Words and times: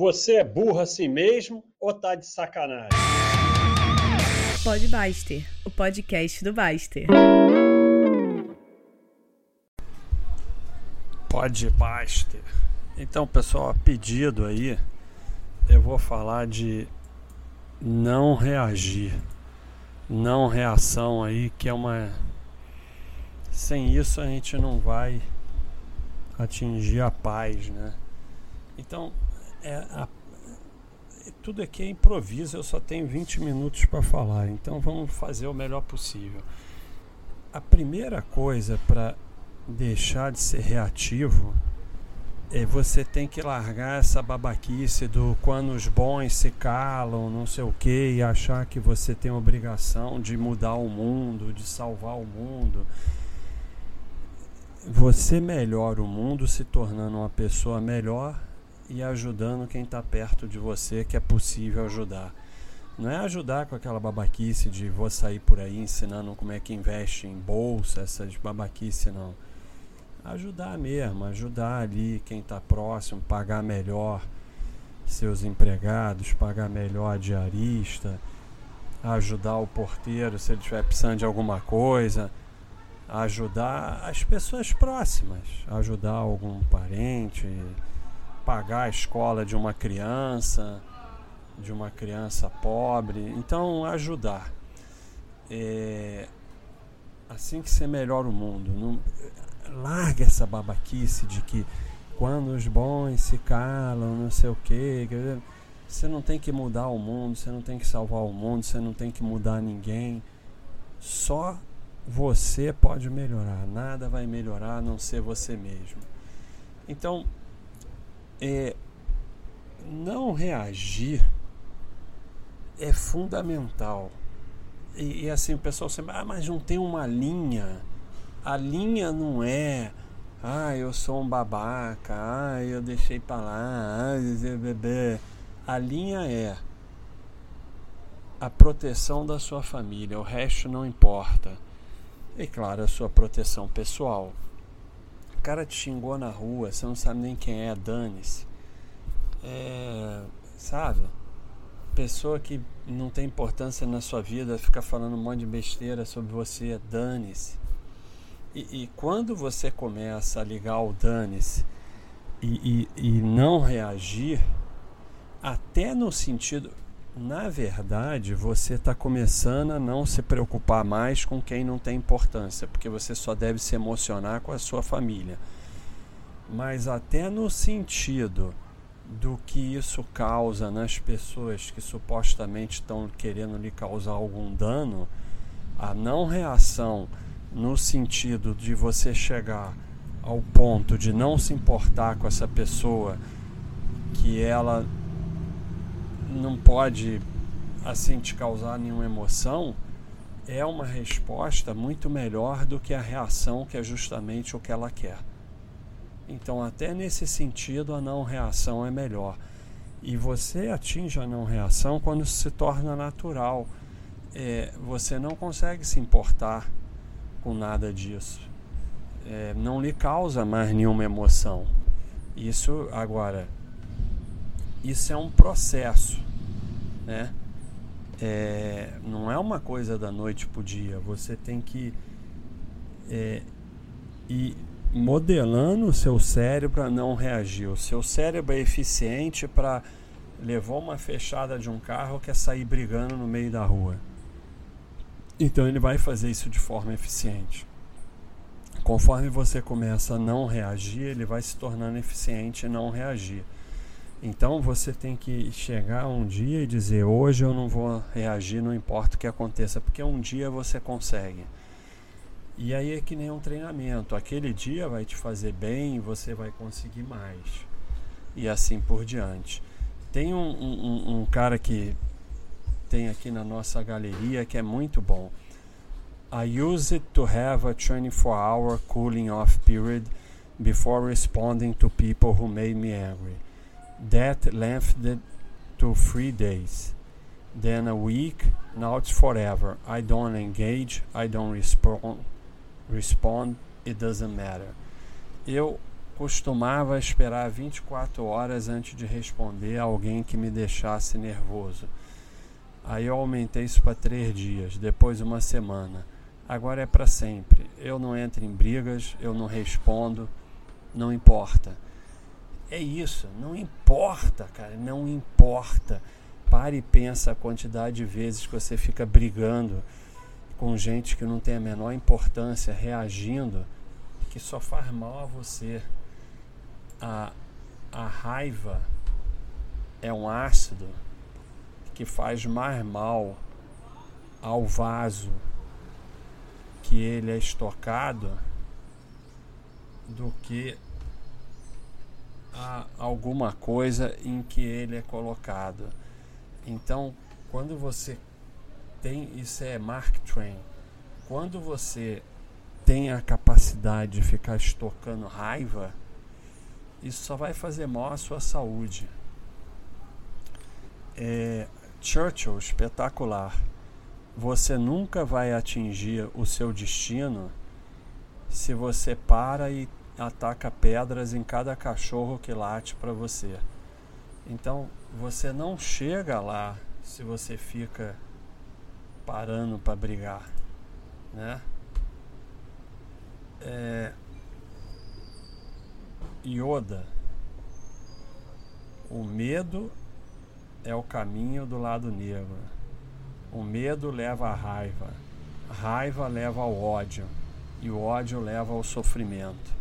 Você 0.00 0.36
é 0.36 0.44
burro 0.44 0.80
assim 0.80 1.08
mesmo 1.08 1.62
ou 1.78 1.92
tá 1.92 2.14
de 2.14 2.24
sacanagem? 2.24 2.88
Pode 4.64 4.88
Baster, 4.88 5.46
o 5.62 5.70
podcast 5.70 6.42
do 6.42 6.54
Baster. 6.54 7.06
Pode 11.28 11.68
Baster. 11.68 12.40
Então, 12.96 13.26
pessoal, 13.26 13.68
a 13.68 13.74
pedido 13.74 14.46
aí, 14.46 14.78
eu 15.68 15.82
vou 15.82 15.98
falar 15.98 16.46
de 16.46 16.88
não 17.78 18.34
reagir. 18.34 19.12
Não 20.08 20.48
reação 20.48 21.22
aí, 21.22 21.50
que 21.58 21.68
é 21.68 21.74
uma. 21.74 22.10
Sem 23.50 23.94
isso 23.94 24.18
a 24.22 24.24
gente 24.24 24.56
não 24.56 24.78
vai 24.78 25.20
atingir 26.38 27.02
a 27.02 27.10
paz, 27.10 27.68
né? 27.68 27.92
Então, 28.78 29.12
é 29.62 29.76
a, 29.76 30.08
tudo 31.42 31.62
aqui 31.62 31.82
é 31.82 31.88
improviso, 31.88 32.56
eu 32.56 32.62
só 32.62 32.78
tenho 32.78 33.06
20 33.06 33.40
minutos 33.40 33.84
para 33.84 34.02
falar, 34.02 34.48
então 34.48 34.80
vamos 34.80 35.10
fazer 35.12 35.46
o 35.46 35.54
melhor 35.54 35.82
possível. 35.82 36.40
A 37.52 37.60
primeira 37.60 38.22
coisa 38.22 38.78
para 38.86 39.14
deixar 39.66 40.32
de 40.32 40.40
ser 40.40 40.60
reativo 40.60 41.54
é 42.52 42.66
você 42.66 43.04
tem 43.04 43.28
que 43.28 43.40
largar 43.40 44.00
essa 44.00 44.20
babaquice 44.20 45.06
do 45.06 45.36
quando 45.40 45.70
os 45.70 45.86
bons 45.86 46.34
se 46.34 46.50
calam, 46.50 47.30
não 47.30 47.46
sei 47.46 47.62
o 47.62 47.72
que, 47.72 48.14
e 48.16 48.22
achar 48.22 48.66
que 48.66 48.80
você 48.80 49.14
tem 49.14 49.30
obrigação 49.30 50.20
de 50.20 50.36
mudar 50.36 50.74
o 50.74 50.88
mundo, 50.88 51.52
de 51.52 51.62
salvar 51.62 52.16
o 52.16 52.24
mundo. 52.24 52.86
Você 54.86 55.40
melhora 55.40 56.02
o 56.02 56.06
mundo 56.06 56.46
se 56.48 56.64
tornando 56.64 57.18
uma 57.18 57.28
pessoa 57.28 57.80
melhor 57.80 58.36
e 58.90 59.02
ajudando 59.02 59.68
quem 59.68 59.82
está 59.84 60.02
perto 60.02 60.48
de 60.48 60.58
você 60.58 61.04
que 61.04 61.16
é 61.16 61.20
possível 61.20 61.86
ajudar. 61.86 62.34
Não 62.98 63.08
é 63.08 63.16
ajudar 63.16 63.66
com 63.66 63.76
aquela 63.76 64.00
babaquice 64.00 64.68
de 64.68 64.90
vou 64.90 65.08
sair 65.08 65.38
por 65.38 65.60
aí 65.60 65.78
ensinando 65.78 66.34
como 66.34 66.52
é 66.52 66.60
que 66.60 66.74
investe 66.74 67.26
em 67.26 67.38
bolsa, 67.38 68.02
essas 68.02 68.36
babaquice 68.36 69.10
não. 69.10 69.32
Ajudar 70.24 70.76
mesmo, 70.76 71.24
ajudar 71.24 71.82
ali 71.82 72.20
quem 72.26 72.40
está 72.40 72.60
próximo, 72.60 73.22
pagar 73.22 73.62
melhor 73.62 74.20
seus 75.06 75.44
empregados, 75.44 76.32
pagar 76.34 76.68
melhor 76.68 77.14
a 77.14 77.16
diarista, 77.16 78.20
ajudar 79.02 79.56
o 79.56 79.66
porteiro 79.66 80.38
se 80.38 80.52
ele 80.52 80.60
estiver 80.60 80.82
precisando 80.84 81.18
de 81.18 81.24
alguma 81.24 81.60
coisa, 81.60 82.30
ajudar 83.08 84.02
as 84.04 84.22
pessoas 84.22 84.72
próximas, 84.72 85.40
ajudar 85.68 86.12
algum 86.12 86.60
parente, 86.64 87.46
pagar 88.44 88.82
a 88.82 88.88
escola 88.88 89.44
de 89.44 89.54
uma 89.54 89.72
criança, 89.72 90.80
de 91.58 91.72
uma 91.72 91.90
criança 91.90 92.48
pobre. 92.48 93.20
Então, 93.36 93.84
ajudar. 93.84 94.52
É, 95.50 96.28
assim 97.28 97.62
que 97.62 97.70
você 97.70 97.86
melhora 97.86 98.28
o 98.28 98.32
mundo. 98.32 98.70
Não, 98.72 98.98
larga 99.82 100.24
essa 100.24 100.46
babaquice 100.46 101.26
de 101.26 101.40
que 101.42 101.64
quando 102.16 102.48
os 102.48 102.66
bons 102.66 103.20
se 103.20 103.38
calam, 103.38 104.16
não 104.16 104.30
sei 104.30 104.50
o 104.50 104.56
quê. 104.64 105.08
Você 105.88 106.06
não 106.06 106.22
tem 106.22 106.38
que 106.38 106.52
mudar 106.52 106.88
o 106.88 106.98
mundo, 106.98 107.36
você 107.36 107.50
não 107.50 107.62
tem 107.62 107.78
que 107.78 107.86
salvar 107.86 108.22
o 108.22 108.32
mundo, 108.32 108.62
você 108.62 108.78
não 108.78 108.92
tem 108.92 109.10
que 109.10 109.22
mudar 109.22 109.60
ninguém. 109.60 110.22
Só 111.00 111.58
você 112.06 112.72
pode 112.72 113.08
melhorar. 113.08 113.66
Nada 113.66 114.08
vai 114.08 114.26
melhorar 114.26 114.78
a 114.78 114.82
não 114.82 114.98
ser 114.98 115.20
você 115.20 115.56
mesmo. 115.56 116.00
Então, 116.88 117.24
é, 118.40 118.74
não 119.86 120.32
reagir 120.32 121.24
é 122.78 122.92
fundamental. 122.92 124.10
E, 124.96 125.24
e, 125.24 125.30
assim, 125.30 125.54
o 125.54 125.58
pessoal 125.58 125.88
sempre, 125.88 126.16
ah, 126.16 126.24
mas 126.24 126.48
não 126.48 126.58
tem 126.58 126.78
uma 126.78 127.06
linha. 127.06 127.80
A 128.44 128.56
linha 128.56 129.12
não 129.12 129.42
é, 129.42 129.92
ah, 130.42 130.74
eu 130.74 130.92
sou 130.92 131.20
um 131.20 131.28
babaca, 131.28 132.14
ah, 132.14 132.64
eu 132.64 132.80
deixei 132.80 133.20
pra 133.20 133.36
lá, 133.36 134.14
ah, 134.14 134.56
bebê. 134.58 135.18
A 135.66 135.78
linha 135.78 136.26
é 136.26 136.56
a 138.40 138.48
proteção 138.48 139.26
da 139.26 139.38
sua 139.38 139.62
família, 139.62 140.18
o 140.18 140.22
resto 140.22 140.68
não 140.68 140.86
importa. 140.86 141.52
E 142.38 142.46
claro, 142.46 142.82
a 142.82 142.88
sua 142.88 143.08
proteção 143.08 143.68
pessoal. 143.68 144.32
Cara 145.42 145.64
te 145.64 145.74
xingou 145.74 146.18
na 146.18 146.28
rua, 146.28 146.70
você 146.70 146.84
não 146.84 146.94
sabe 146.94 147.20
nem 147.20 147.34
quem 147.34 147.68
é, 147.68 147.74
dane-se. 147.74 148.46
É, 149.42 150.22
sabe? 150.58 151.00
Pessoa 151.94 152.38
que 152.38 152.60
não 152.86 153.08
tem 153.08 153.24
importância 153.24 153.86
na 153.86 154.00
sua 154.00 154.20
vida 154.20 154.58
fica 154.58 154.82
falando 154.82 155.14
um 155.14 155.22
monte 155.22 155.40
de 155.40 155.46
besteira 155.46 156.04
sobre 156.04 156.32
você, 156.32 156.78
dane-se. 156.90 157.58
E, 158.54 158.82
e, 158.82 158.86
quando 158.96 159.34
você 159.34 159.70
começa 159.70 160.40
a 160.40 160.44
ligar 160.44 160.80
o 160.80 160.92
dane-se 160.92 161.64
e, 162.42 162.88
e, 162.96 163.08
e 163.08 163.22
não 163.22 163.60
reagir, 163.60 164.40
até 165.42 165.94
no 165.94 166.10
sentido 166.10 166.70
na 167.16 167.48
verdade, 167.48 168.34
você 168.34 168.74
está 168.74 168.94
começando 168.94 169.72
a 169.72 169.80
não 169.80 170.06
se 170.06 170.22
preocupar 170.22 170.84
mais 170.84 171.24
com 171.24 171.42
quem 171.42 171.64
não 171.64 171.78
tem 171.78 171.96
importância, 171.96 172.68
porque 172.68 172.88
você 172.88 173.14
só 173.14 173.34
deve 173.34 173.58
se 173.58 173.74
emocionar 173.74 174.40
com 174.40 174.52
a 174.52 174.58
sua 174.58 174.82
família. 174.82 175.38
Mas 176.52 176.86
até 176.86 177.28
no 177.28 177.50
sentido 177.50 178.54
do 179.20 179.38
que 179.44 179.74
isso 179.74 180.04
causa 180.14 180.70
nas 180.70 180.98
pessoas 180.98 181.70
que 181.70 181.80
supostamente 181.80 182.74
estão 182.74 183.10
querendo 183.18 183.56
lhe 183.56 183.70
causar 183.70 184.12
algum 184.12 184.54
dano, 184.54 185.08
a 185.78 185.92
não 185.92 186.26
reação 186.26 187.08
no 187.52 187.76
sentido 187.76 188.54
de 188.54 188.74
você 188.74 189.12
chegar 189.12 189.74
ao 190.22 190.40
ponto 190.52 190.96
de 190.96 191.12
não 191.12 191.36
se 191.38 191.52
importar 191.52 192.16
com 192.16 192.26
essa 192.28 192.46
pessoa 192.46 193.18
que 194.14 194.40
ela 194.40 194.86
não 196.30 196.56
pode 196.56 197.20
assim 197.84 198.20
te 198.20 198.34
causar 198.34 198.78
nenhuma 198.78 199.04
emoção, 199.04 199.74
é 200.46 200.64
uma 200.64 200.84
resposta 200.84 201.74
muito 201.74 202.08
melhor 202.10 202.64
do 202.64 202.80
que 202.80 202.94
a 202.94 203.00
reação 203.00 203.64
que 203.64 203.76
é 203.76 203.82
justamente 203.82 204.56
o 204.56 204.60
que 204.60 204.72
ela 204.72 204.90
quer. 204.90 205.18
Então, 206.28 206.62
até 206.62 206.94
nesse 206.94 207.26
sentido, 207.26 207.94
a 207.94 208.00
não 208.00 208.22
reação 208.22 208.86
é 208.86 208.90
melhor. 208.90 209.36
E 210.02 210.16
você 210.16 210.68
atinge 210.68 211.18
a 211.18 211.26
não 211.26 211.44
reação 211.44 211.98
quando 211.98 212.24
se 212.24 212.50
torna 212.50 212.94
natural. 212.94 213.66
É, 214.34 214.72
você 214.80 215.18
não 215.18 215.34
consegue 215.34 215.84
se 215.84 215.98
importar 215.98 216.70
com 217.42 217.52
nada 217.52 217.92
disso. 217.92 218.40
É, 219.26 219.52
não 219.54 219.80
lhe 219.80 219.92
causa 219.92 220.44
mais 220.44 220.72
nenhuma 220.72 221.04
emoção. 221.04 221.66
Isso, 222.36 222.88
agora, 222.92 223.48
isso 224.82 225.12
é 225.12 225.16
um 225.16 225.30
processo, 225.30 226.20
né? 227.06 227.32
É, 228.20 228.92
não 229.04 229.30
é 229.30 229.38
uma 229.38 229.58
coisa 229.58 229.98
da 229.98 230.10
noite 230.10 230.46
para 230.46 230.60
o 230.60 230.62
dia. 230.62 230.98
Você 231.00 231.36
tem 231.36 231.60
que 231.60 231.92
é, 233.08 233.42
ir 234.28 234.56
modelando 234.92 235.86
o 235.86 235.92
seu 235.92 236.18
cérebro 236.18 236.82
a 236.82 236.90
não 236.90 237.14
reagir. 237.14 237.66
O 237.66 237.76
seu 237.76 238.02
cérebro 238.02 238.54
é 238.54 238.58
eficiente 238.58 239.48
para 239.48 239.82
levar 240.42 240.74
uma 240.74 240.98
fechada 240.98 241.58
de 241.58 241.70
um 241.70 241.78
carro 241.78 242.20
que 242.20 242.30
é 242.30 242.34
sair 242.34 242.64
brigando 242.64 243.16
no 243.16 243.26
meio 243.26 243.50
da 243.50 243.64
rua. 243.64 243.96
Então 245.38 245.66
ele 245.66 245.78
vai 245.78 245.96
fazer 245.96 246.30
isso 246.30 246.50
de 246.50 246.58
forma 246.58 246.92
eficiente. 246.92 247.66
Conforme 248.82 249.28
você 249.28 249.62
começa 249.62 250.14
a 250.14 250.18
não 250.18 250.46
reagir, 250.46 251.02
ele 251.02 251.24
vai 251.24 251.40
se 251.40 251.56
tornando 251.56 251.98
eficiente 251.98 252.66
e 252.66 252.68
não 252.68 252.90
reagir. 252.90 253.44
Então 254.22 254.60
você 254.60 254.92
tem 254.92 255.16
que 255.16 255.50
chegar 255.50 256.06
um 256.06 256.26
dia 256.26 256.62
e 256.62 256.66
dizer: 256.66 257.04
hoje 257.04 257.44
eu 257.44 257.54
não 257.54 257.68
vou 257.68 258.02
reagir, 258.12 258.62
não 258.62 258.74
importa 258.74 259.16
o 259.16 259.18
que 259.18 259.26
aconteça, 259.26 259.80
porque 259.80 260.02
um 260.02 260.20
dia 260.20 260.50
você 260.50 260.78
consegue. 260.78 261.46
E 262.58 262.74
aí 262.74 262.92
é 262.92 263.00
que 263.00 263.16
nem 263.16 263.30
um 263.30 263.40
treinamento: 263.40 264.14
aquele 264.14 264.52
dia 264.52 264.86
vai 264.86 265.06
te 265.06 265.16
fazer 265.16 265.52
bem 265.52 265.96
e 265.96 266.00
você 266.00 266.34
vai 266.34 266.50
conseguir 266.50 267.02
mais. 267.02 267.66
E 268.36 268.46
assim 268.46 268.78
por 268.78 269.04
diante. 269.06 269.62
Tem 270.12 270.34
um, 270.34 270.50
um, 270.50 271.20
um 271.20 271.26
cara 271.26 271.58
que 271.58 271.96
tem 272.90 273.08
aqui 273.08 273.30
na 273.30 273.42
nossa 273.42 273.82
galeria 273.82 274.44
que 274.44 274.58
é 274.58 274.62
muito 274.62 275.00
bom. 275.00 275.30
I 276.30 276.60
use 276.60 276.92
it 276.92 277.04
to 277.14 277.24
have 277.24 277.66
a 277.66 277.72
24 277.72 278.30
hour 278.30 278.78
cooling 278.86 279.30
off 279.30 279.58
period 279.60 280.04
before 280.58 281.08
responding 281.08 281.72
to 281.72 281.88
people 281.88 282.32
who 282.32 282.46
made 282.46 282.74
me 282.74 282.92
angry. 282.92 283.49
That 284.08 284.54
lengthened 284.54 285.20
to 285.78 285.94
three 285.94 286.32
days, 286.32 286.94
then 287.54 287.86
a 287.86 287.94
week, 287.94 288.44
now 288.76 288.96
it's 288.96 289.10
forever. 289.10 289.76
I 289.86 290.00
don't 290.00 290.36
engage, 290.36 291.02
I 291.14 291.26
don't 291.26 291.52
respond, 291.52 292.24
respond, 292.88 293.56
it 293.84 293.98
doesn't 293.98 294.34
matter. 294.34 294.74
Eu 295.46 295.78
costumava 296.16 296.98
esperar 296.98 297.50
24 297.50 298.24
horas 298.24 298.68
antes 298.68 298.94
de 298.94 299.06
responder 299.06 299.78
a 299.78 299.84
alguém 299.84 300.22
que 300.22 300.36
me 300.36 300.50
deixasse 300.50 301.16
nervoso. 301.16 301.88
Aí 302.84 303.06
eu 303.06 303.16
aumentei 303.16 303.64
isso 303.64 303.82
para 303.82 303.94
três 303.94 304.34
dias, 304.34 304.76
depois 304.76 305.20
uma 305.20 305.40
semana. 305.40 306.04
Agora 306.48 306.82
é 306.82 306.86
para 306.86 307.06
sempre. 307.06 307.70
Eu 307.78 307.98
não 307.98 308.16
entro 308.16 308.44
em 308.44 308.50
brigas, 308.50 309.16
eu 309.20 309.32
não 309.32 309.46
respondo, 309.46 310.28
não 310.94 311.12
importa. 311.12 311.76
É 312.70 312.78
isso, 312.78 313.28
não 313.40 313.56
importa, 313.56 314.44
cara, 314.54 314.76
não 314.76 315.08
importa. 315.08 316.00
Pare 316.48 316.76
e 316.76 316.82
pensa 316.82 317.32
a 317.32 317.34
quantidade 317.34 317.96
de 317.96 318.04
vezes 318.04 318.46
que 318.46 318.52
você 318.52 318.76
fica 318.76 319.04
brigando 319.04 319.82
com 320.56 320.76
gente 320.76 321.16
que 321.16 321.24
não 321.24 321.40
tem 321.40 321.56
a 321.56 321.60
menor 321.60 321.92
importância, 321.92 322.72
reagindo, 322.72 323.66
que 324.30 324.38
só 324.38 324.60
faz 324.60 324.90
mal 324.92 325.20
a 325.20 325.26
você. 325.26 325.82
A, 327.00 327.32
a 327.90 328.06
raiva 328.06 328.80
é 330.00 330.12
um 330.12 330.28
ácido 330.28 330.88
que 331.92 332.04
faz 332.04 332.46
mais 332.46 332.84
mal 332.84 333.36
ao 334.40 334.64
vaso 334.64 335.30
que 336.82 337.00
ele 337.00 337.30
é 337.30 337.36
estocado 337.36 338.38
do 340.08 340.32
que 340.42 340.76
a 342.52 342.86
alguma 342.98 343.52
coisa 343.52 344.16
em 344.24 344.42
que 344.42 344.60
ele 344.60 344.96
é 344.96 345.02
colocado. 345.02 345.88
Então, 346.66 347.14
quando 347.50 347.76
você 347.78 348.18
tem 349.02 349.30
isso 349.38 349.64
é 349.64 349.78
Mark 349.78 350.18
Twain. 350.20 350.58
Quando 351.26 351.60
você 351.60 352.22
tem 352.84 353.10
a 353.10 353.20
capacidade 353.20 354.12
de 354.12 354.22
ficar 354.22 354.56
estocando 354.56 355.26
raiva, 355.26 355.94
isso 357.02 357.24
só 357.24 357.36
vai 357.36 357.54
fazer 357.54 357.86
mal 357.86 358.12
à 358.12 358.16
sua 358.16 358.40
saúde. 358.40 359.08
É, 361.16 361.66
Churchill, 362.00 362.58
espetacular. 362.58 363.56
Você 364.36 364.76
nunca 364.76 365.24
vai 365.24 365.52
atingir 365.52 366.28
o 366.34 366.44
seu 366.44 366.72
destino 366.72 367.50
se 368.48 368.74
você 368.74 369.14
para 369.14 369.70
e 369.70 369.88
ataca 370.20 370.70
pedras 370.70 371.32
em 371.32 371.42
cada 371.42 371.74
cachorro 371.74 372.38
que 372.38 372.52
late 372.52 372.94
para 372.94 373.10
você. 373.10 373.58
Então, 374.46 374.88
você 375.18 375.50
não 375.50 375.78
chega 375.78 376.40
lá 376.40 376.76
se 377.02 377.22
você 377.22 377.56
fica 377.56 378.14
parando 379.24 379.78
para 379.78 379.96
brigar, 379.96 380.46
né? 381.32 381.62
É, 383.62 384.12
Yoda, 386.44 387.06
o 389.10 389.24
medo 389.24 389.90
é 390.84 390.94
o 390.94 391.02
caminho 391.02 391.64
do 391.64 391.78
lado 391.78 392.10
negro. 392.10 392.58
O 393.52 393.62
medo 393.62 394.10
leva 394.10 394.48
à 394.48 394.54
raiva, 394.54 395.08
a 395.68 395.72
raiva 395.72 396.28
leva 396.28 396.60
ao 396.60 396.74
ódio 396.78 397.24
e 397.80 397.90
o 397.90 398.00
ódio 398.00 398.38
leva 398.38 398.72
ao 398.72 398.84
sofrimento. 398.84 399.79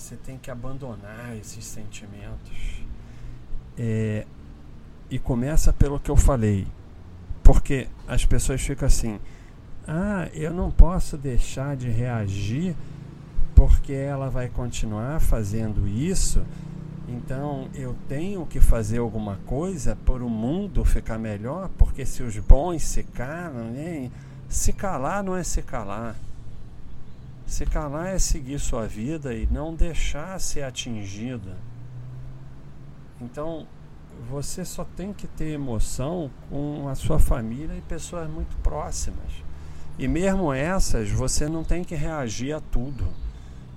Você 0.00 0.16
tem 0.16 0.38
que 0.38 0.50
abandonar 0.50 1.36
esses 1.36 1.64
sentimentos. 1.64 2.82
É, 3.78 4.26
e 5.10 5.18
começa 5.18 5.72
pelo 5.72 6.00
que 6.00 6.10
eu 6.10 6.16
falei, 6.16 6.66
porque 7.42 7.88
as 8.08 8.24
pessoas 8.24 8.60
ficam 8.60 8.86
assim: 8.86 9.20
ah, 9.86 10.28
eu 10.32 10.52
não 10.52 10.70
posso 10.70 11.16
deixar 11.16 11.76
de 11.76 11.88
reagir 11.88 12.74
porque 13.54 13.92
ela 13.92 14.28
vai 14.30 14.48
continuar 14.48 15.20
fazendo 15.20 15.86
isso 15.86 16.42
então 17.10 17.68
eu 17.74 17.96
tenho 18.08 18.46
que 18.46 18.60
fazer 18.60 18.98
alguma 18.98 19.36
coisa 19.44 19.96
para 20.04 20.24
o 20.24 20.30
mundo 20.30 20.84
ficar 20.84 21.18
melhor, 21.18 21.68
porque 21.76 22.06
se 22.06 22.22
os 22.22 22.38
bons 22.38 22.82
se 22.84 23.02
calam, 23.02 23.72
se 24.48 24.72
calar 24.72 25.24
não 25.24 25.36
é 25.36 25.42
se 25.42 25.60
calar. 25.60 26.14
Se 27.50 27.66
calar 27.66 28.14
é 28.14 28.18
seguir 28.20 28.60
sua 28.60 28.86
vida 28.86 29.34
e 29.34 29.44
não 29.44 29.74
deixar 29.74 30.38
ser 30.38 30.62
atingida. 30.62 31.58
Então 33.20 33.66
você 34.30 34.64
só 34.64 34.84
tem 34.84 35.12
que 35.12 35.26
ter 35.26 35.48
emoção 35.48 36.30
com 36.48 36.88
a 36.88 36.94
sua 36.94 37.18
família 37.18 37.74
e 37.74 37.80
pessoas 37.80 38.30
muito 38.30 38.56
próximas. 38.58 39.42
E 39.98 40.06
mesmo 40.06 40.52
essas, 40.52 41.10
você 41.10 41.48
não 41.48 41.64
tem 41.64 41.82
que 41.82 41.96
reagir 41.96 42.52
a 42.52 42.60
tudo. 42.60 43.04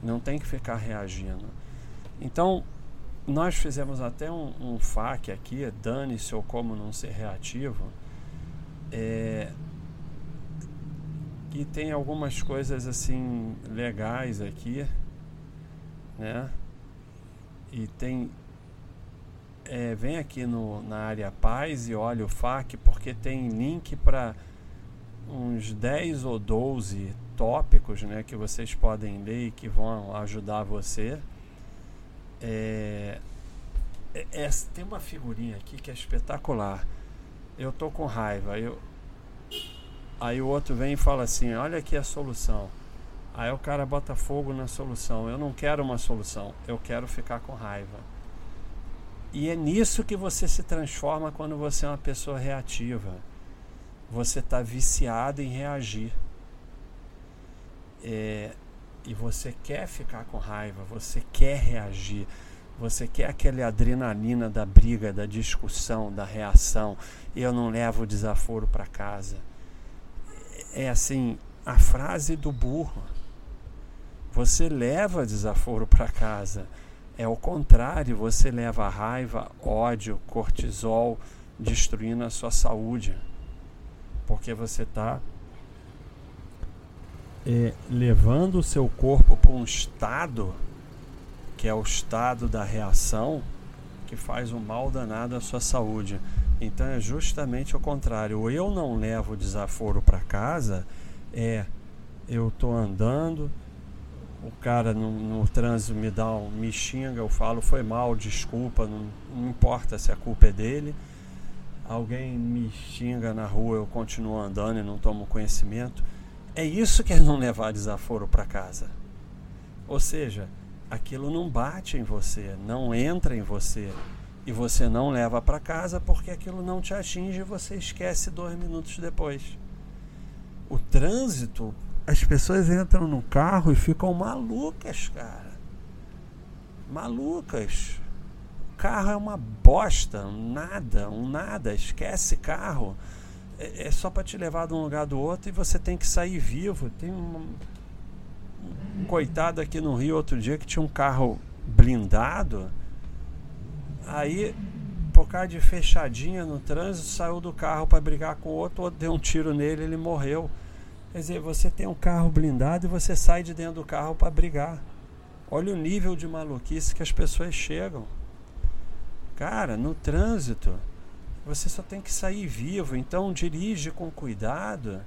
Não 0.04 0.20
tem 0.20 0.38
que 0.38 0.46
ficar 0.46 0.76
reagindo. 0.76 1.48
Então, 2.22 2.64
nós 3.26 3.56
fizemos 3.56 4.00
até 4.00 4.30
um, 4.30 4.54
um 4.62 4.78
FAQ 4.78 5.32
aqui, 5.32 5.74
dane-se 5.82 6.36
ou 6.36 6.44
como 6.44 6.76
não 6.76 6.94
ser 6.94 7.10
reativo. 7.10 7.88
É, 8.92 9.52
e 11.54 11.64
tem 11.64 11.92
algumas 11.92 12.42
coisas 12.42 12.88
assim 12.88 13.56
legais 13.70 14.42
aqui, 14.42 14.86
né? 16.18 16.50
E 17.72 17.88
tem. 17.88 18.32
É, 19.66 19.96
vem 19.96 20.18
aqui 20.18 20.46
no, 20.46 20.82
na 20.84 20.98
área 20.98 21.32
paz 21.32 21.88
e 21.88 21.96
olha 21.96 22.26
o 22.26 22.28
FAQ, 22.28 22.78
porque 22.78 23.14
tem 23.14 23.48
link 23.50 23.96
para 23.96 24.36
uns 25.30 25.72
10 25.72 26.26
ou 26.26 26.38
12 26.38 27.16
tópicos 27.38 28.04
né, 28.04 28.24
que 28.24 28.36
vocês 28.36 28.76
podem 28.76 29.24
ler 29.24 29.48
e 29.48 29.52
que 29.52 29.70
vão 29.70 30.16
ajudar 30.18 30.64
você. 30.64 31.18
É, 32.42 33.20
é, 34.14 34.28
é, 34.32 34.50
tem 34.74 34.84
uma 34.84 35.00
figurinha 35.00 35.56
aqui 35.56 35.78
que 35.78 35.90
é 35.90 35.94
espetacular. 35.94 36.86
Eu 37.58 37.72
tô 37.72 37.90
com 37.90 38.06
raiva. 38.06 38.60
Eu, 38.60 38.78
aí 40.24 40.42
o 40.42 40.48
outro 40.48 40.74
vem 40.74 40.94
e 40.94 40.98
fala 40.98 41.24
assim: 41.24 41.54
Olha 41.54 41.78
aqui 41.78 41.98
a 41.98 42.04
solução. 42.04 42.70
Aí 43.34 43.52
o 43.52 43.58
cara 43.58 43.86
bota 43.86 44.16
fogo 44.16 44.54
na 44.54 44.68
solução. 44.68 45.28
Eu 45.28 45.38
não 45.38 45.52
quero 45.52 45.84
uma 45.84 45.98
solução. 45.98 46.54
Eu 46.68 46.78
quero 46.78 47.08
ficar 47.08 47.40
com 47.42 47.54
raiva. 47.54 48.00
E 49.34 49.50
é 49.50 49.56
nisso 49.56 50.04
que 50.04 50.16
você 50.16 50.48
se 50.48 50.62
transforma 50.64 51.32
quando 51.32 51.58
você 51.58 51.86
é 51.86 51.90
uma 51.90 51.98
pessoa 51.98 52.38
reativa. 52.38 53.18
Você 54.12 54.40
está 54.40 54.62
viciado 54.62 55.42
em 55.42 55.50
reagir. 55.50 56.14
É, 58.04 58.52
e 59.06 59.14
você 59.14 59.54
quer 59.64 59.88
ficar 59.88 60.26
com 60.26 60.38
raiva, 60.38 60.84
você 60.84 61.24
quer 61.32 61.58
reagir, 61.58 62.28
você 62.80 63.08
quer 63.08 63.30
aquela 63.30 63.66
adrenalina 63.66 64.50
da 64.50 64.66
briga, 64.66 65.12
da 65.12 65.26
discussão, 65.26 66.14
da 66.14 66.24
reação. 66.24 66.98
Eu 67.36 67.52
não 67.52 67.70
levo 67.70 68.04
o 68.04 68.08
desaforo 68.08 68.68
para 68.68 68.86
casa. 68.86 69.38
É 70.74 70.90
assim, 70.90 71.38
a 71.66 71.78
frase 71.78 72.36
do 72.36 72.52
burro. 72.52 73.04
Você 74.32 74.68
leva 74.68 75.26
desaforo 75.26 75.86
para 75.86 76.08
casa. 76.08 76.68
É 77.18 77.28
o 77.28 77.36
contrário, 77.36 78.18
você 78.18 78.50
leva 78.50 78.90
raiva, 78.90 79.52
ódio, 79.64 80.20
cortisol, 80.26 81.20
destruindo 81.60 82.24
a 82.24 82.30
sua 82.30 82.50
saúde. 82.50 83.16
Porque 84.26 84.54
você 84.54 84.82
está 84.84 85.20
é, 87.46 87.74
levando 87.90 88.56
o 88.56 88.64
seu 88.64 88.90
corpo 88.90 89.38
para 89.38 89.52
um 89.52 89.64
estado 89.64 90.56
que 91.64 91.68
é 91.68 91.74
o 91.74 91.82
estado 91.82 92.50
da 92.50 92.64
reação 92.64 93.42
que 94.06 94.18
faz 94.18 94.52
um 94.52 94.60
mal 94.60 94.92
danado 94.92 95.34
à 95.36 95.40
sua 95.40 95.62
saúde. 95.62 96.20
Então 96.60 96.88
é 96.88 97.00
justamente 97.00 97.76
o 97.76 97.80
contrário. 97.80 98.40
O 98.40 98.50
eu 98.50 98.72
não 98.72 98.96
levo 98.96 99.36
desaforo 99.36 100.02
para 100.02 100.20
casa 100.20 100.86
é 101.34 101.66
eu 102.28 102.48
estou 102.48 102.76
andando, 102.76 103.52
o 104.42 104.52
cara 104.62 104.94
no, 104.94 105.12
no, 105.12 105.48
trânsito 105.48 105.94
me 105.94 106.10
dá 106.10 106.32
um, 106.32 106.50
me 106.50 106.72
xinga, 106.72 107.20
eu 107.20 107.28
falo 107.28 107.62
foi 107.62 107.84
mal, 107.84 108.16
desculpa, 108.16 108.88
não, 108.88 109.08
não 109.36 109.50
importa 109.50 109.98
se 109.98 110.12
a 110.12 110.16
culpa 110.16 110.48
é 110.48 110.52
dele. 110.52 110.96
Alguém 111.88 112.38
me 112.38 112.72
xinga 112.72 113.34
na 113.34 113.46
rua, 113.46 113.76
eu 113.76 113.86
continuo 113.86 114.40
andando 114.40 114.80
e 114.80 114.84
não 114.84 114.98
tomo 114.98 115.26
conhecimento 115.26 116.02
é 116.56 116.64
isso 116.64 117.04
que 117.04 117.14
é 117.14 117.20
não 117.20 117.38
levar 117.38 117.74
desaforo 117.74 118.28
para 118.28 118.46
casa. 118.46 118.90
Ou 119.88 120.00
seja, 120.00 120.48
aquilo 120.90 121.32
não 121.32 121.50
bate 121.50 121.98
em 121.98 122.04
você, 122.04 122.56
não 122.66 122.94
entra 122.94 123.36
em 123.36 123.42
você 123.42 123.92
e 124.46 124.52
você 124.52 124.90
não 124.90 125.10
leva 125.10 125.42
para 125.42 125.60
casa 125.60 126.00
porque 126.00 126.32
aquilo 126.32 126.62
não 126.62 126.82
te 126.82 126.94
atinge 126.94 127.40
e 127.40 127.44
você 127.44 127.76
esquece 127.76 128.30
dois 128.30 128.58
minutos 128.58 128.98
depois. 128.98 129.58
O 130.70 130.78
trânsito, 130.78 131.74
as 132.06 132.24
pessoas 132.24 132.70
entram 132.70 133.08
no 133.08 133.22
carro 133.22 133.72
e 133.72 133.76
ficam 133.76 134.14
malucas, 134.14 135.10
cara. 135.10 135.54
Malucas. 136.92 138.02
O 138.74 138.76
carro 138.76 139.12
é 139.12 139.16
uma 139.16 139.38
bosta, 139.38 140.26
um 140.26 140.52
nada, 140.52 141.10
um 141.10 141.30
nada. 141.30 141.74
Esquece 141.74 142.36
carro 142.36 142.98
é, 143.58 143.88
é 143.88 143.92
só 143.92 144.10
para 144.10 144.24
te 144.24 144.38
levar 144.38 144.68
de 144.68 144.74
um 144.74 144.82
lugar 144.82 145.06
do 145.06 145.18
outro 145.18 145.50
e 145.50 145.52
você 145.52 145.80
tem 145.80 145.96
que 145.96 146.06
sair 146.06 146.40
vivo. 146.40 146.90
Tem 146.90 147.12
um, 147.12 147.48
um 149.00 149.06
coitado 149.06 149.62
aqui 149.62 149.80
no 149.80 149.96
Rio 149.96 150.18
outro 150.18 150.40
dia 150.40 150.58
que 150.58 150.66
tinha 150.66 150.84
um 150.84 150.88
carro 150.88 151.40
blindado, 151.66 152.70
aí 154.08 154.56
por 155.14 155.28
causa 155.28 155.48
de 155.48 155.62
fechadinha 155.62 156.44
no 156.44 156.60
trânsito, 156.60 157.08
saiu 157.08 157.40
do 157.40 157.54
carro 157.54 157.86
para 157.86 158.02
brigar 158.02 158.36
com 158.38 158.50
o 158.50 158.54
outro, 158.54 158.84
outro 158.84 159.00
deu 159.00 159.14
um 159.14 159.20
tiro 159.20 159.54
nele, 159.54 159.84
ele 159.84 159.98
morreu. 159.98 160.50
Quer 161.12 161.20
dizer, 161.20 161.40
você 161.40 161.70
tem 161.70 161.86
um 161.86 161.94
carro 161.94 162.30
blindado 162.30 162.88
e 162.88 162.90
você 162.90 163.16
sai 163.16 163.44
de 163.44 163.54
dentro 163.54 163.76
do 163.76 163.86
carro 163.86 164.16
para 164.16 164.32
brigar. 164.32 164.82
Olha 165.52 165.72
o 165.72 165.78
nível 165.78 166.16
de 166.16 166.28
maluquice 166.28 166.96
que 166.96 167.04
as 167.04 167.12
pessoas 167.12 167.54
chegam. 167.54 168.08
Cara, 169.36 169.78
no 169.78 169.94
trânsito, 169.94 170.74
você 171.46 171.70
só 171.70 171.84
tem 171.84 172.02
que 172.02 172.12
sair 172.12 172.48
vivo, 172.48 172.96
então 172.96 173.32
dirige 173.32 173.92
com 173.92 174.10
cuidado 174.10 175.02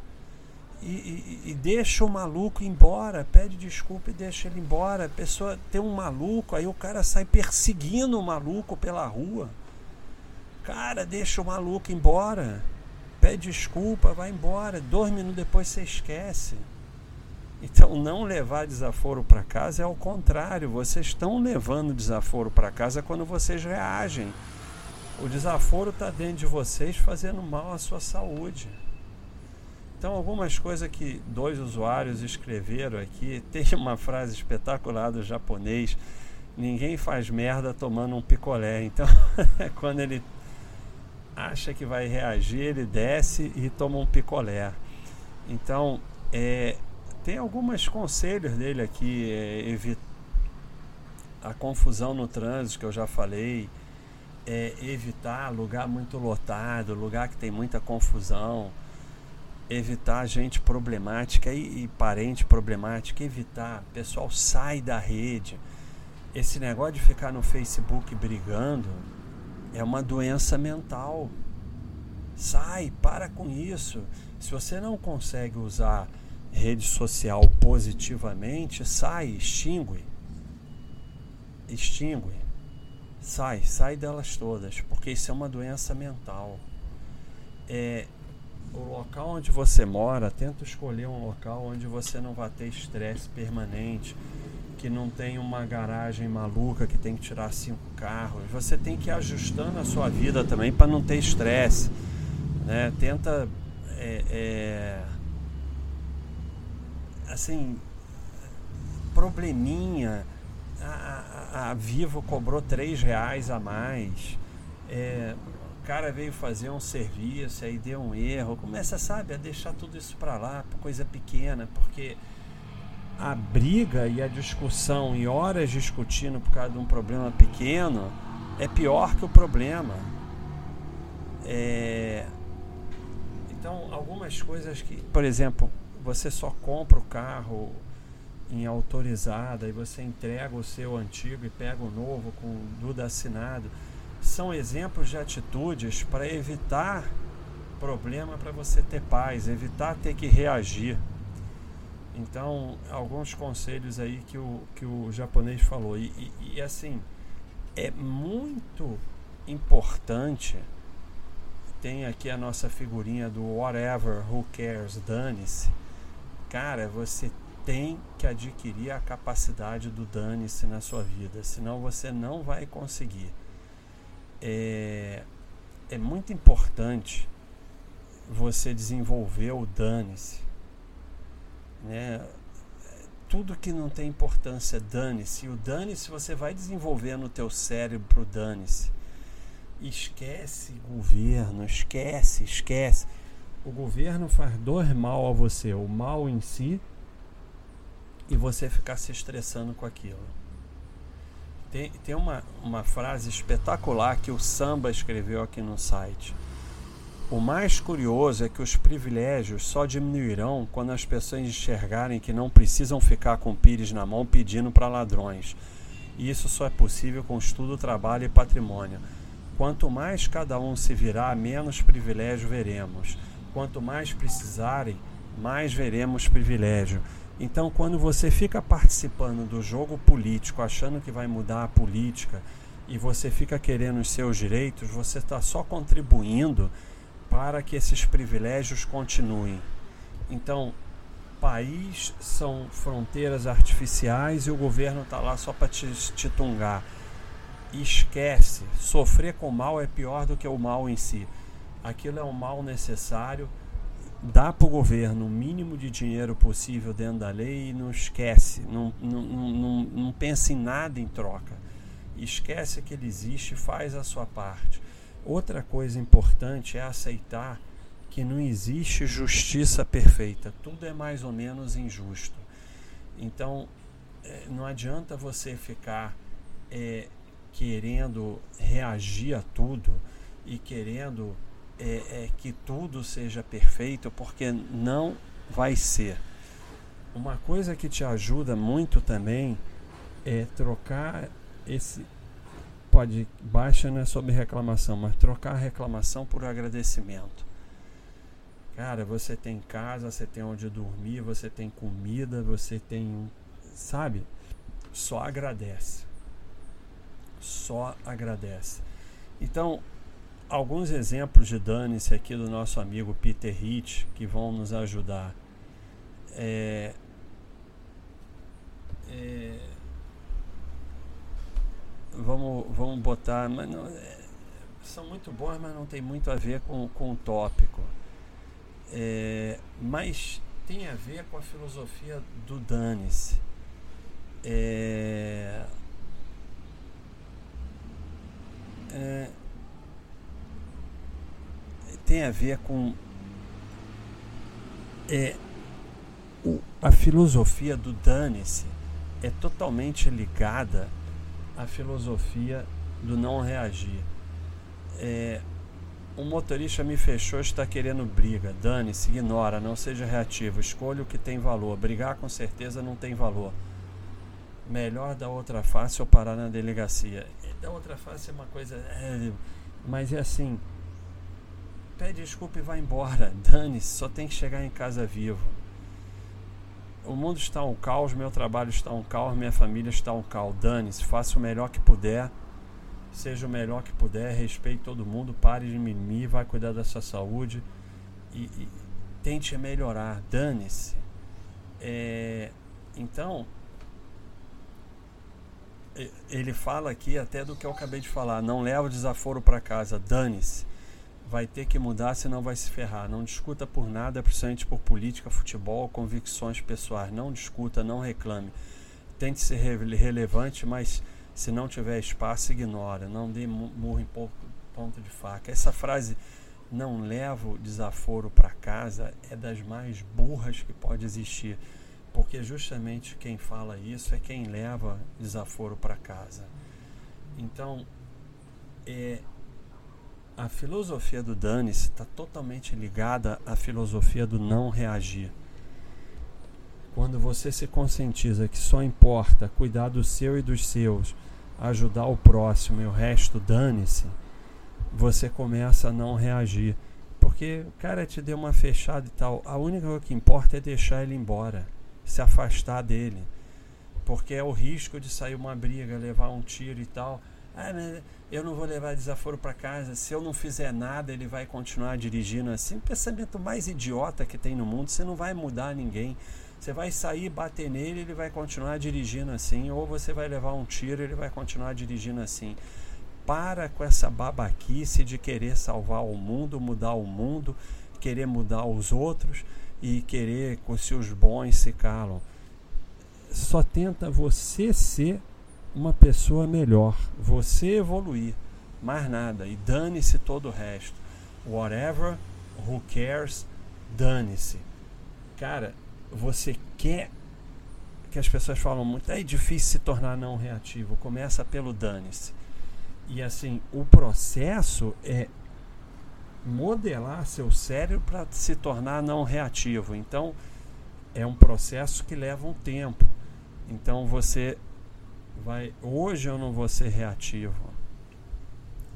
e, 0.83 1.43
e, 1.47 1.55
deixa 1.55 2.05
o 2.05 2.09
maluco 2.09 2.63
embora, 2.63 3.27
pede 3.33 3.57
desculpa 3.57 4.11
e 4.11 4.13
deixa 4.13 4.49
ele 4.49 4.61
embora. 4.61 5.07
A 5.07 5.09
pessoa 5.09 5.59
tem 5.71 5.81
um 5.81 5.95
maluco, 5.95 6.55
aí 6.55 6.67
o 6.67 6.75
cara 6.75 7.03
sai 7.03 7.25
perseguindo 7.25 8.19
o 8.19 8.23
maluco 8.23 8.77
pela 8.77 9.07
rua. 9.07 9.49
Cara, 10.63 11.07
deixa 11.07 11.41
o 11.41 11.45
maluco 11.45 11.91
embora. 11.91 12.63
Pede 13.21 13.49
desculpa, 13.49 14.13
vai 14.13 14.31
embora. 14.31 14.81
Dois 14.81 15.11
minutos 15.11 15.37
depois 15.37 15.69
você 15.69 15.83
esquece. 15.83 16.57
Então, 17.63 17.97
não 17.97 18.25
levar 18.25 18.67
desaforo 18.67 19.25
para 19.25 19.43
casa 19.43 19.83
é 19.83 19.85
ao 19.85 19.95
contrário. 19.95 20.69
Vocês 20.69 21.07
estão 21.07 21.41
levando 21.41 21.95
desaforo 21.95 22.51
para 22.51 22.71
casa 22.71 23.03
quando 23.03 23.25
vocês 23.25 23.65
reagem. 23.65 24.33
O 25.23 25.29
desaforo 25.29 25.91
está 25.91 26.11
dentro 26.11 26.37
de 26.37 26.47
vocês 26.47 26.97
fazendo 26.97 27.43
mal 27.43 27.73
à 27.73 27.79
sua 27.79 28.01
saúde. 28.01 28.69
Então, 29.99 30.13
algumas 30.13 30.59
coisas 30.59 30.89
que 30.89 31.23
dois 31.27 31.59
usuários 31.59 32.23
escreveram 32.23 32.99
aqui. 32.99 33.43
Tem 33.51 33.65
uma 33.75 33.97
frase 33.97 34.35
espetacular 34.35 35.11
do 35.11 35.23
japonês: 35.23 35.97
ninguém 36.57 36.97
faz 36.97 37.31
merda 37.31 37.73
tomando 37.73 38.15
um 38.15 38.23
picolé. 38.23 38.85
Então, 38.85 39.07
quando 39.77 40.01
ele 40.01 40.23
acha 41.35 41.73
que 41.73 41.85
vai 41.85 42.07
reagir, 42.07 42.61
ele 42.61 42.85
desce 42.85 43.53
e 43.57 43.71
toma 43.71 43.99
um 43.99 44.07
picolé. 44.07 44.73
Então, 45.49 46.01
é, 46.33 46.77
tem 47.25 47.39
alguns 47.39 47.89
conselhos 47.89 48.53
dele 48.53 48.83
aqui, 48.83 49.31
é, 49.31 49.69
evitar 49.69 50.01
a 51.43 51.55
confusão 51.55 52.13
no 52.13 52.27
trânsito 52.27 52.81
que 52.81 52.85
eu 52.85 52.93
já 52.93 53.07
falei, 53.07 53.69
é, 54.47 54.75
evitar 54.83 55.53
lugar 55.53 55.87
muito 55.87 56.19
lotado, 56.19 56.95
lugar 56.95 57.29
que 57.29 57.37
tem 57.37 57.51
muita 57.51 57.79
confusão, 57.79 58.71
evitar 59.69 60.27
gente 60.27 60.61
problemática 60.61 61.53
e, 61.53 61.85
e 61.85 61.89
parente 61.89 62.45
problemática, 62.45 63.25
evitar, 63.25 63.83
pessoal 63.93 64.31
sai 64.31 64.81
da 64.81 64.99
rede. 64.99 65.59
Esse 66.35 66.61
negócio 66.61 66.95
de 66.95 67.01
ficar 67.01 67.33
no 67.33 67.43
Facebook 67.43 68.15
brigando, 68.15 68.89
é 69.73 69.83
uma 69.83 70.03
doença 70.03 70.57
mental. 70.57 71.31
Sai, 72.37 72.93
para 73.03 73.29
com 73.29 73.49
isso. 73.49 74.03
Se 74.39 74.51
você 74.51 74.81
não 74.81 74.97
consegue 74.97 75.59
usar 75.59 76.07
rede 76.53 76.87
social 76.87 77.43
positivamente, 77.61 78.85
sai, 78.85 79.29
extingue. 79.29 80.05
Extingue. 81.69 82.35
Sai, 83.21 83.63
sai 83.65 83.97
delas 83.97 84.37
todas, 84.37 84.81
porque 84.83 85.11
isso 85.11 85.31
é 85.31 85.35
uma 85.35 85.49
doença 85.49 85.95
mental. 85.95 86.61
É, 87.69 88.07
o 88.73 88.79
local 88.79 89.31
onde 89.31 89.51
você 89.51 89.85
mora, 89.85 90.31
tenta 90.31 90.65
escolher 90.65 91.07
um 91.09 91.27
local 91.27 91.65
onde 91.67 91.87
você 91.87 92.21
não 92.21 92.33
vai 92.35 92.51
ter 92.51 92.69
estresse 92.69 93.29
permanente 93.29 94.15
que 94.77 94.91
não 94.91 95.09
tem 95.09 95.39
uma 95.39 95.65
garagem 95.65 96.29
maluca 96.29 96.87
que 96.87 96.99
tem 96.99 97.17
que 97.17 97.23
tirar 97.23 97.53
cinco 97.53 97.79
carros. 97.97 98.43
Você 98.53 98.77
tem 98.77 98.97
que 98.97 99.09
ir 99.09 99.13
ajustando 99.13 99.79
a 99.79 99.85
sua 99.85 100.09
vida 100.09 100.45
também 100.45 100.73
para 100.73 100.87
não 100.87 101.03
ter 101.03 101.17
estresse. 101.17 101.91
Né? 102.65 102.93
Tenta. 102.99 103.49
É, 103.97 104.25
é, 104.31 105.05
assim. 107.29 107.77
Probleminha. 109.15 110.27
A, 110.81 111.51
a, 111.55 111.71
a, 111.71 111.75
Vivo 111.75 112.21
cobrou 112.23 112.61
três 112.61 113.03
reais 113.03 113.51
a 113.51 113.59
mais. 113.59 114.39
É, 114.91 115.35
cara 115.87 116.11
veio 116.11 116.33
fazer 116.33 116.69
um 116.69 116.81
serviço, 116.81 117.65
aí 117.65 117.79
deu 117.79 118.03
um 118.03 118.15
erro. 118.15 118.57
Começa, 118.57 118.99
sabe, 118.99 119.33
a 119.33 119.37
deixar 119.37 119.73
tudo 119.73 119.97
isso 119.97 120.17
para 120.17 120.37
lá, 120.37 120.65
coisa 120.81 121.05
pequena, 121.05 121.69
porque 121.75 122.17
a 123.19 123.35
briga 123.35 124.09
e 124.09 124.21
a 124.21 124.27
discussão 124.27 125.15
e 125.15 125.29
horas 125.29 125.71
discutindo 125.71 126.41
por 126.41 126.51
causa 126.51 126.73
de 126.73 126.79
um 126.79 126.85
problema 126.85 127.31
pequeno 127.31 128.11
é 128.59 128.67
pior 128.67 129.15
que 129.15 129.25
o 129.25 129.29
problema. 129.29 129.95
É... 131.45 132.27
Então, 133.53 133.89
algumas 133.93 134.43
coisas 134.43 134.83
que, 134.83 134.97
por 134.97 135.25
exemplo, 135.25 135.71
você 136.05 136.31
só 136.33 136.51
compra 136.63 136.99
o 136.99 137.03
carro 137.03 137.73
em 138.51 138.67
autorizada 138.67 139.69
e 139.69 139.73
você 139.73 140.03
entrega 140.03 140.55
o 140.55 140.65
seu 140.65 140.97
antigo 140.97 141.45
e 141.45 141.51
pega 141.51 141.83
o 141.83 141.91
novo 141.91 142.33
com 142.41 142.59
Duda 142.81 143.05
assinado, 143.05 143.71
são 144.37 144.53
exemplos 144.53 145.09
de 145.09 145.17
atitudes 145.17 146.03
para 146.03 146.29
evitar 146.29 147.11
problema 147.81 148.37
para 148.37 148.53
você 148.53 148.83
ter 148.83 149.01
paz, 149.01 149.49
evitar 149.49 149.97
ter 149.97 150.15
que 150.15 150.27
reagir. 150.27 150.99
Então, 152.15 152.77
alguns 152.91 153.33
conselhos 153.33 153.99
aí 153.99 154.23
que 154.27 154.37
o, 154.37 154.61
que 154.75 154.85
o 154.85 155.11
japonês 155.11 155.63
falou. 155.63 155.97
E, 155.97 156.13
e, 156.19 156.53
e 156.57 156.61
assim, 156.61 157.01
é 157.75 157.91
muito 157.91 158.99
importante. 159.49 160.59
Tem 161.81 162.05
aqui 162.05 162.29
a 162.29 162.37
nossa 162.37 162.69
figurinha 162.69 163.31
do 163.31 163.43
whatever, 163.43 164.23
who 164.31 164.45
cares, 164.53 165.01
dane-se. 165.07 165.71
Cara, 166.51 166.89
você 166.89 167.31
tem 167.65 167.99
que 168.19 168.27
adquirir 168.27 168.91
a 168.91 169.01
capacidade 169.01 169.89
do 169.89 170.05
dane-se 170.05 170.67
na 170.67 170.83
sua 170.83 171.03
vida, 171.03 171.43
senão 171.43 171.81
você 171.81 172.13
não 172.13 172.43
vai 172.43 172.67
conseguir. 172.67 173.33
É, 174.41 175.23
é 175.91 175.99
muito 175.99 176.33
importante 176.33 177.29
você 178.29 178.75
desenvolver 178.75 179.53
o 179.53 179.67
dane-se 179.67 180.47
né? 181.87 182.21
Tudo 183.29 183.57
que 183.57 183.73
não 183.73 183.89
tem 183.89 184.09
importância, 184.09 184.79
dane-se. 184.81 185.49
O 185.49 185.57
dane-se 185.57 186.11
você 186.11 186.35
vai 186.35 186.55
desenvolver 186.55 187.17
no 187.17 187.29
teu 187.29 187.51
cérebro, 187.51 188.25
dane-se. 188.25 188.91
Esquece 189.81 190.73
governo, 190.89 191.65
esquece, 191.65 192.45
esquece. 192.45 193.07
O 193.65 193.71
governo 193.71 194.29
faz 194.29 194.57
dois 194.59 194.93
mal 194.93 195.27
a 195.27 195.33
você, 195.33 195.75
o 195.75 195.89
mal 195.89 196.29
em 196.29 196.41
si 196.41 196.81
e 198.29 198.37
você 198.37 198.71
ficar 198.71 198.97
se 198.97 199.11
estressando 199.11 199.75
com 199.75 199.85
aquilo. 199.85 200.19
Tem, 201.71 201.91
tem 202.05 202.15
uma, 202.15 202.43
uma 202.63 202.85
frase 202.85 203.29
espetacular 203.29 204.17
que 204.17 204.31
o 204.31 204.39
Samba 204.39 204.91
escreveu 204.91 205.43
aqui 205.43 205.61
no 205.61 205.77
site. 205.77 206.35
O 207.29 207.41
mais 207.41 207.81
curioso 207.81 208.45
é 208.45 208.49
que 208.49 208.63
os 208.63 208.77
privilégios 208.77 209.67
só 209.67 209.85
diminuirão 209.85 210.69
quando 210.71 210.93
as 210.93 211.05
pessoas 211.05 211.43
enxergarem 211.43 212.21
que 212.21 212.33
não 212.33 212.49
precisam 212.49 213.01
ficar 213.01 213.39
com 213.39 213.53
pires 213.53 213.91
na 213.91 214.07
mão 214.07 214.25
pedindo 214.25 214.71
para 214.71 214.87
ladrões. 214.87 215.57
E 216.17 216.31
isso 216.31 216.49
só 216.49 216.67
é 216.67 216.71
possível 216.71 217.25
com 217.25 217.37
estudo, 217.37 217.77
trabalho 217.77 218.25
e 218.25 218.29
patrimônio. 218.29 219.01
Quanto 219.59 219.91
mais 219.91 220.29
cada 220.29 220.61
um 220.61 220.77
se 220.77 220.95
virar, 220.95 221.35
menos 221.35 221.83
privilégio 221.83 222.49
veremos. 222.49 223.19
Quanto 223.53 223.83
mais 223.83 224.13
precisarem, 224.13 224.97
mais 225.37 225.75
veremos 225.75 226.29
privilégio. 226.29 227.03
Então, 227.39 227.71
quando 227.71 227.99
você 227.99 228.31
fica 228.31 228.63
participando 228.63 229.49
do 229.49 229.61
jogo 229.61 229.99
político, 229.99 230.63
achando 230.63 231.01
que 231.01 231.11
vai 231.11 231.27
mudar 231.27 231.65
a 231.65 231.69
política, 231.69 232.43
e 232.89 232.97
você 232.97 233.31
fica 233.31 233.59
querendo 233.59 234.01
os 234.01 234.11
seus 234.11 234.37
direitos, 234.37 234.89
você 234.89 235.19
está 235.19 235.41
só 235.41 235.63
contribuindo 235.63 236.71
para 237.29 237.63
que 237.63 237.77
esses 237.77 238.05
privilégios 238.05 238.85
continuem. 238.85 239.61
Então, 240.31 240.73
país 241.41 242.15
são 242.21 242.67
fronteiras 242.71 243.47
artificiais 243.47 244.47
e 244.47 244.51
o 244.51 244.57
governo 244.57 245.03
está 245.03 245.19
lá 245.19 245.37
só 245.37 245.53
para 245.53 245.69
te, 245.69 245.87
te 246.15 246.29
tungar. 246.31 246.83
Esquece, 247.73 248.65
sofrer 248.79 249.35
com 249.35 249.51
mal 249.51 249.81
é 249.81 249.87
pior 249.87 250.25
do 250.25 250.37
que 250.37 250.49
o 250.49 250.57
mal 250.57 250.89
em 250.89 250.97
si. 250.97 251.27
Aquilo 251.85 252.19
é 252.19 252.25
um 252.25 252.33
mal 252.33 252.63
necessário. 252.63 253.49
Dá 254.23 254.53
para 254.53 254.67
o 254.67 254.71
governo 254.71 255.27
o 255.27 255.31
mínimo 255.31 255.77
de 255.77 255.91
dinheiro 255.91 256.35
possível 256.35 256.93
dentro 256.93 257.19
da 257.21 257.31
lei 257.31 257.71
e 257.71 257.73
não 257.73 257.91
esquece, 257.91 258.63
não, 258.63 258.93
não, 259.01 259.23
não, 259.23 259.83
não 259.85 260.13
pensa 260.13 260.53
em 260.53 260.57
nada 260.57 260.99
em 260.99 261.07
troca. 261.07 261.55
Esquece 262.17 262.81
que 262.81 262.95
ele 262.95 263.07
existe 263.07 263.55
e 263.55 263.57
faz 263.57 263.95
a 263.95 264.03
sua 264.03 264.25
parte. 264.25 264.81
Outra 265.25 265.63
coisa 265.63 265.99
importante 265.99 266.79
é 266.79 266.83
aceitar 266.83 267.61
que 268.09 268.25
não 268.25 268.41
existe 268.41 269.07
justiça 269.07 269.85
perfeita, 269.85 270.55
tudo 270.63 270.87
é 270.87 270.93
mais 270.93 271.23
ou 271.23 271.33
menos 271.33 271.77
injusto. 271.77 272.39
Então, 273.19 273.69
é, 274.25 274.47
não 274.49 274.65
adianta 274.65 275.17
você 275.17 275.55
ficar 275.55 276.17
é, 276.71 277.09
querendo 277.53 278.41
reagir 278.59 279.35
a 279.35 279.43
tudo 279.43 279.93
e 280.47 280.59
querendo 280.59 281.37
é, 281.79 281.85
é, 281.85 282.31
que 282.39 282.53
tudo 282.53 283.05
seja 283.05 283.43
perfeito, 283.43 284.11
porque 284.11 284.51
não 284.51 285.17
vai 285.51 285.77
ser. 285.77 286.19
Uma 287.15 287.37
coisa 287.39 287.75
que 287.75 287.89
te 287.89 288.05
ajuda 288.05 288.55
muito 288.55 289.01
também 289.01 289.59
é 290.25 290.47
trocar 290.57 291.29
esse. 291.67 292.05
Pode, 292.91 293.27
baixa 293.41 293.91
não 293.91 294.01
é 294.01 294.05
sobre 294.05 294.33
reclamação, 294.33 294.97
mas 294.97 295.15
trocar 295.17 295.55
reclamação 295.55 296.25
por 296.25 296.45
agradecimento. 296.45 297.47
Cara, 298.75 299.05
você 299.05 299.37
tem 299.37 299.61
casa, 299.61 300.11
você 300.11 300.27
tem 300.27 300.43
onde 300.43 300.69
dormir, 300.69 301.21
você 301.21 301.49
tem 301.49 301.71
comida, 301.71 302.43
você 302.43 302.79
tem. 302.79 303.31
Sabe? 303.75 304.23
Só 304.93 305.21
agradece. 305.21 306.05
Só 307.41 307.97
agradece. 308.05 308.83
Então, 309.41 309.83
alguns 310.49 310.91
exemplos 310.91 311.49
de 311.49 311.59
dane-se 311.59 312.15
aqui 312.15 312.37
do 312.37 312.49
nosso 312.49 312.81
amigo 312.81 313.15
Peter 313.15 313.55
Hitch 313.65 314.05
que 314.15 314.27
vão 314.27 314.53
nos 314.53 314.73
ajudar. 314.73 315.35
É, 316.33 316.95
é, 319.09 319.59
vamos, 322.13 322.67
vamos 322.77 322.99
botar, 323.01 323.49
mas 323.49 323.69
não, 323.69 323.87
é, 323.87 324.19
são 324.83 325.07
muito 325.07 325.33
bons, 325.33 325.59
mas 325.61 325.75
não 325.75 325.87
tem 325.87 326.01
muito 326.01 326.31
a 326.31 326.37
ver 326.37 326.61
com, 326.61 326.89
com 326.89 327.13
o 327.13 327.17
tópico. 327.17 327.83
É, 328.93 329.59
mas 329.81 330.41
tem 330.67 330.87
a 330.89 330.95
ver 330.95 331.25
com 331.25 331.39
a 331.39 331.43
filosofia 331.43 332.23
do 332.47 332.59
dane-se. 332.61 333.41
É, 334.45 335.67
é, 338.93 339.31
tem 342.07 342.23
a 342.23 342.31
ver 342.31 342.59
com 342.59 342.95
é, 345.09 345.35
o, 346.45 346.61
a 346.81 346.93
filosofia 346.93 347.77
do 347.77 347.93
dane-se 347.93 348.65
é 349.23 349.31
totalmente 349.41 350.09
ligada 350.09 350.89
à 351.57 351.67
filosofia 351.67 352.65
do 353.03 353.17
não 353.17 353.41
reagir. 353.41 354.01
É, 354.99 355.41
motorista 356.25 356.83
me 356.83 356.97
fechou, 356.97 357.41
está 357.41 357.67
querendo 357.67 358.05
briga. 358.05 358.55
Dane-se, 358.63 359.11
ignora, 359.11 359.61
não 359.61 359.77
seja 359.77 360.05
reativo. 360.05 360.61
Escolha 360.61 361.03
o 361.03 361.07
que 361.07 361.19
tem 361.19 361.39
valor. 361.39 361.77
Brigar 361.77 362.17
com 362.17 362.29
certeza 362.29 362.83
não 362.83 362.97
tem 362.97 363.15
valor. 363.15 363.53
Melhor 364.69 365.15
da 365.15 365.29
outra 365.29 365.63
face 365.63 366.01
ou 366.03 366.07
parar 366.07 366.35
na 366.35 366.49
delegacia. 366.49 367.27
Da 367.61 367.71
outra 367.71 367.97
face 367.97 368.31
é 368.31 368.33
uma 368.33 368.47
coisa. 368.47 368.77
É, 368.77 369.31
mas 369.87 370.13
é 370.13 370.19
assim. 370.19 370.59
Pede 371.99 372.23
desculpa 372.23 372.59
e 372.59 372.63
vai 372.63 372.79
embora. 372.79 373.33
Dane-se, 373.51 373.87
só 373.87 374.09
tem 374.09 374.29
que 374.29 374.35
chegar 374.35 374.65
em 374.65 374.71
casa 374.71 375.07
vivo 375.07 375.41
o 377.07 377.15
mundo 377.15 377.39
está 377.39 377.65
um 377.65 377.75
caos, 377.75 378.13
meu 378.13 378.31
trabalho 378.31 378.71
está 378.71 378.91
um 378.91 379.03
caos, 379.03 379.37
minha 379.37 379.53
família 379.53 379.91
está 379.91 380.13
um 380.13 380.23
caos. 380.23 380.55
Dane-se, 380.57 381.05
faça 381.05 381.39
o 381.39 381.41
melhor 381.41 381.71
que 381.71 381.81
puder, 381.81 382.31
seja 383.13 383.47
o 383.47 383.51
melhor 383.51 383.83
que 383.83 383.93
puder, 383.93 384.35
respeite 384.35 384.83
todo 384.83 385.07
mundo, 385.07 385.33
pare 385.33 385.67
de 385.71 385.79
mimimi, 385.79 386.27
vai 386.27 386.45
cuidar 386.45 386.73
da 386.73 386.85
sua 386.85 387.01
saúde 387.01 387.63
e, 388.35 388.45
e 388.45 388.69
tente 389.23 389.57
melhorar. 389.57 390.21
Dane-se. 390.31 390.97
É, 391.81 392.51
então, 392.97 393.47
ele 396.29 396.53
fala 396.53 396.91
aqui 396.91 397.17
até 397.19 397.45
do 397.45 397.55
que 397.55 397.65
eu 397.65 397.71
acabei 397.71 398.01
de 398.01 398.09
falar: 398.09 398.43
não 398.43 398.63
leva 398.63 398.87
o 398.87 398.91
desaforo 398.91 399.41
para 399.41 399.61
casa, 399.61 399.99
dane-se 399.99 400.67
vai 401.29 401.47
ter 401.47 401.67
que 401.67 401.79
mudar, 401.79 402.15
senão 402.15 402.41
vai 402.41 402.55
se 402.55 402.71
ferrar. 402.71 403.09
Não 403.09 403.25
discuta 403.25 403.67
por 403.67 403.89
nada, 403.89 404.23
principalmente 404.23 404.67
por 404.67 404.79
política, 404.79 405.29
futebol, 405.29 405.89
convicções 405.89 406.61
pessoais. 406.61 407.13
Não 407.13 407.33
discuta, 407.33 407.83
não 407.83 408.01
reclame. 408.01 408.53
Tente 409.19 409.41
ser 409.41 409.57
relevante, 409.57 410.65
mas 410.65 411.03
se 411.35 411.51
não 411.51 411.67
tiver 411.67 411.99
espaço, 411.99 412.53
ignora. 412.53 413.09
Não 413.09 413.31
dê 413.31 413.47
murro 413.47 414.01
em 414.01 414.09
ponto 414.75 415.01
de 415.01 415.11
faca. 415.11 415.51
Essa 415.51 415.73
frase, 415.73 416.17
não 416.71 417.01
levo 417.01 417.59
desaforo 417.59 418.31
para 418.31 418.51
casa, 418.51 419.13
é 419.31 419.37
das 419.37 419.61
mais 419.61 420.03
burras 420.03 420.63
que 420.63 420.73
pode 420.73 421.05
existir. 421.05 421.59
Porque 422.13 422.43
justamente 422.43 423.17
quem 423.17 423.37
fala 423.37 423.77
isso 423.77 424.15
é 424.15 424.19
quem 424.19 424.45
leva 424.45 424.99
desaforo 425.19 425.77
para 425.77 425.97
casa. 425.97 426.47
Então, 427.37 427.85
é, 428.87 429.19
a 430.37 430.51
filosofia 430.51 431.23
do 431.23 431.35
dane-se 431.35 431.89
está 431.89 432.05
totalmente 432.05 432.77
ligada 432.77 433.41
à 433.47 433.57
filosofia 433.57 434.27
do 434.27 434.39
não 434.39 434.69
reagir. 434.69 435.33
Quando 436.95 437.19
você 437.19 437.51
se 437.51 437.67
conscientiza 437.67 438.47
que 438.47 438.59
só 438.59 438.83
importa 438.83 439.51
cuidar 439.57 439.89
do 439.89 440.05
seu 440.05 440.39
e 440.39 440.43
dos 440.43 440.67
seus, 440.67 441.15
ajudar 441.59 442.05
o 442.05 442.19
próximo 442.19 442.83
e 442.83 442.87
o 442.87 442.91
resto 442.91 443.41
dane-se, 443.41 444.05
você 444.93 445.29
começa 445.29 445.89
a 445.89 445.93
não 445.93 446.15
reagir. 446.15 446.77
Porque 447.19 447.65
o 447.67 447.73
cara 447.81 448.05
te 448.05 448.21
deu 448.21 448.37
uma 448.37 448.53
fechada 448.53 449.07
e 449.07 449.11
tal. 449.11 449.41
A 449.45 449.57
única 449.57 449.87
coisa 449.87 450.05
que 450.05 450.15
importa 450.15 450.59
é 450.59 450.61
deixar 450.61 451.03
ele 451.03 451.15
embora, 451.15 451.67
se 452.05 452.21
afastar 452.21 452.83
dele. 452.83 453.23
Porque 454.05 454.35
é 454.35 454.43
o 454.43 454.53
risco 454.53 455.01
de 455.01 455.09
sair 455.09 455.35
uma 455.35 455.57
briga, 455.57 455.97
levar 455.97 456.29
um 456.29 456.43
tiro 456.43 456.81
e 456.81 456.87
tal. 456.87 457.21
Ah, 457.57 457.73
eu 458.31 458.45
não 458.45 458.55
vou 458.55 458.67
levar 458.67 458.95
desaforo 458.95 459.39
para 459.39 459.55
casa, 459.55 459.95
se 459.95 460.13
eu 460.13 460.21
não 460.21 460.35
fizer 460.35 460.73
nada, 460.75 461.11
ele 461.11 461.27
vai 461.27 461.47
continuar 461.47 461.97
dirigindo 461.97 462.51
assim. 462.51 462.77
O 462.77 462.81
pensamento 462.81 463.39
mais 463.39 463.67
idiota 463.67 464.27
que 464.27 464.37
tem 464.37 464.55
no 464.55 464.67
mundo, 464.67 464.91
você 464.91 465.03
não 465.03 465.17
vai 465.17 465.33
mudar 465.33 465.75
ninguém. 465.75 466.17
Você 466.61 466.73
vai 466.73 466.91
sair, 466.91 467.31
bater 467.31 467.71
nele, 467.71 468.01
ele 468.01 468.13
vai 468.13 468.29
continuar 468.29 468.79
dirigindo 468.79 469.31
assim, 469.31 469.71
ou 469.71 469.87
você 469.87 470.13
vai 470.13 470.29
levar 470.29 470.53
um 470.53 470.65
tiro, 470.65 471.03
ele 471.03 471.15
vai 471.15 471.31
continuar 471.31 471.75
dirigindo 471.75 472.21
assim. 472.21 472.57
Para 473.25 473.71
com 473.71 473.83
essa 473.83 474.11
babaquice 474.11 475.03
de 475.03 475.17
querer 475.17 475.57
salvar 475.57 476.05
o 476.05 476.15
mundo, 476.15 476.61
mudar 476.61 476.93
o 476.93 477.05
mundo, 477.05 477.57
querer 478.01 478.27
mudar 478.27 478.67
os 478.67 478.93
outros 478.93 479.45
e 479.81 480.03
querer 480.03 480.59
que 480.59 480.95
os 480.95 481.13
bons 481.13 481.57
se 481.57 481.73
calam. 481.73 482.21
Só 483.31 483.63
tenta 483.63 484.11
você 484.11 484.73
ser 484.73 485.21
uma 485.77 485.93
pessoa 485.93 486.47
melhor, 486.47 486.97
você 487.19 487.77
evoluir, 487.77 488.35
mais 488.83 489.11
nada, 489.11 489.47
e 489.47 489.57
dane-se 489.57 490.19
todo 490.19 490.49
o 490.49 490.51
resto. 490.51 490.95
Whatever, 491.47 492.17
who 492.67 492.83
cares, 492.93 493.47
dane-se. 493.95 494.59
Cara, 495.37 495.75
você 496.11 496.57
quer 496.79 497.11
que 498.11 498.19
as 498.19 498.27
pessoas 498.27 498.59
falam 498.59 498.87
muito, 498.87 499.13
é 499.13 499.23
difícil 499.23 499.73
se 499.73 499.79
tornar 499.79 500.17
não 500.17 500.37
reativo, 500.37 500.97
começa 500.97 501.45
pelo 501.45 501.75
dane-se. 501.75 502.33
E 503.07 503.23
assim, 503.23 503.61
o 503.71 503.85
processo 503.85 504.95
é 505.05 505.29
modelar 506.45 507.27
seu 507.27 507.51
cérebro 507.51 508.03
para 508.07 508.27
se 508.31 508.57
tornar 508.57 509.03
não 509.03 509.25
reativo. 509.25 509.95
Então, 509.95 510.35
é 511.15 511.27
um 511.27 511.35
processo 511.35 512.03
que 512.05 512.15
leva 512.15 512.47
um 512.47 512.55
tempo. 512.55 513.05
Então, 513.69 514.07
você 514.07 514.57
vai. 515.45 515.73
Hoje 515.83 516.29
eu 516.29 516.39
não 516.39 516.53
vou 516.53 516.69
ser 516.69 516.89
reativo. 516.89 517.71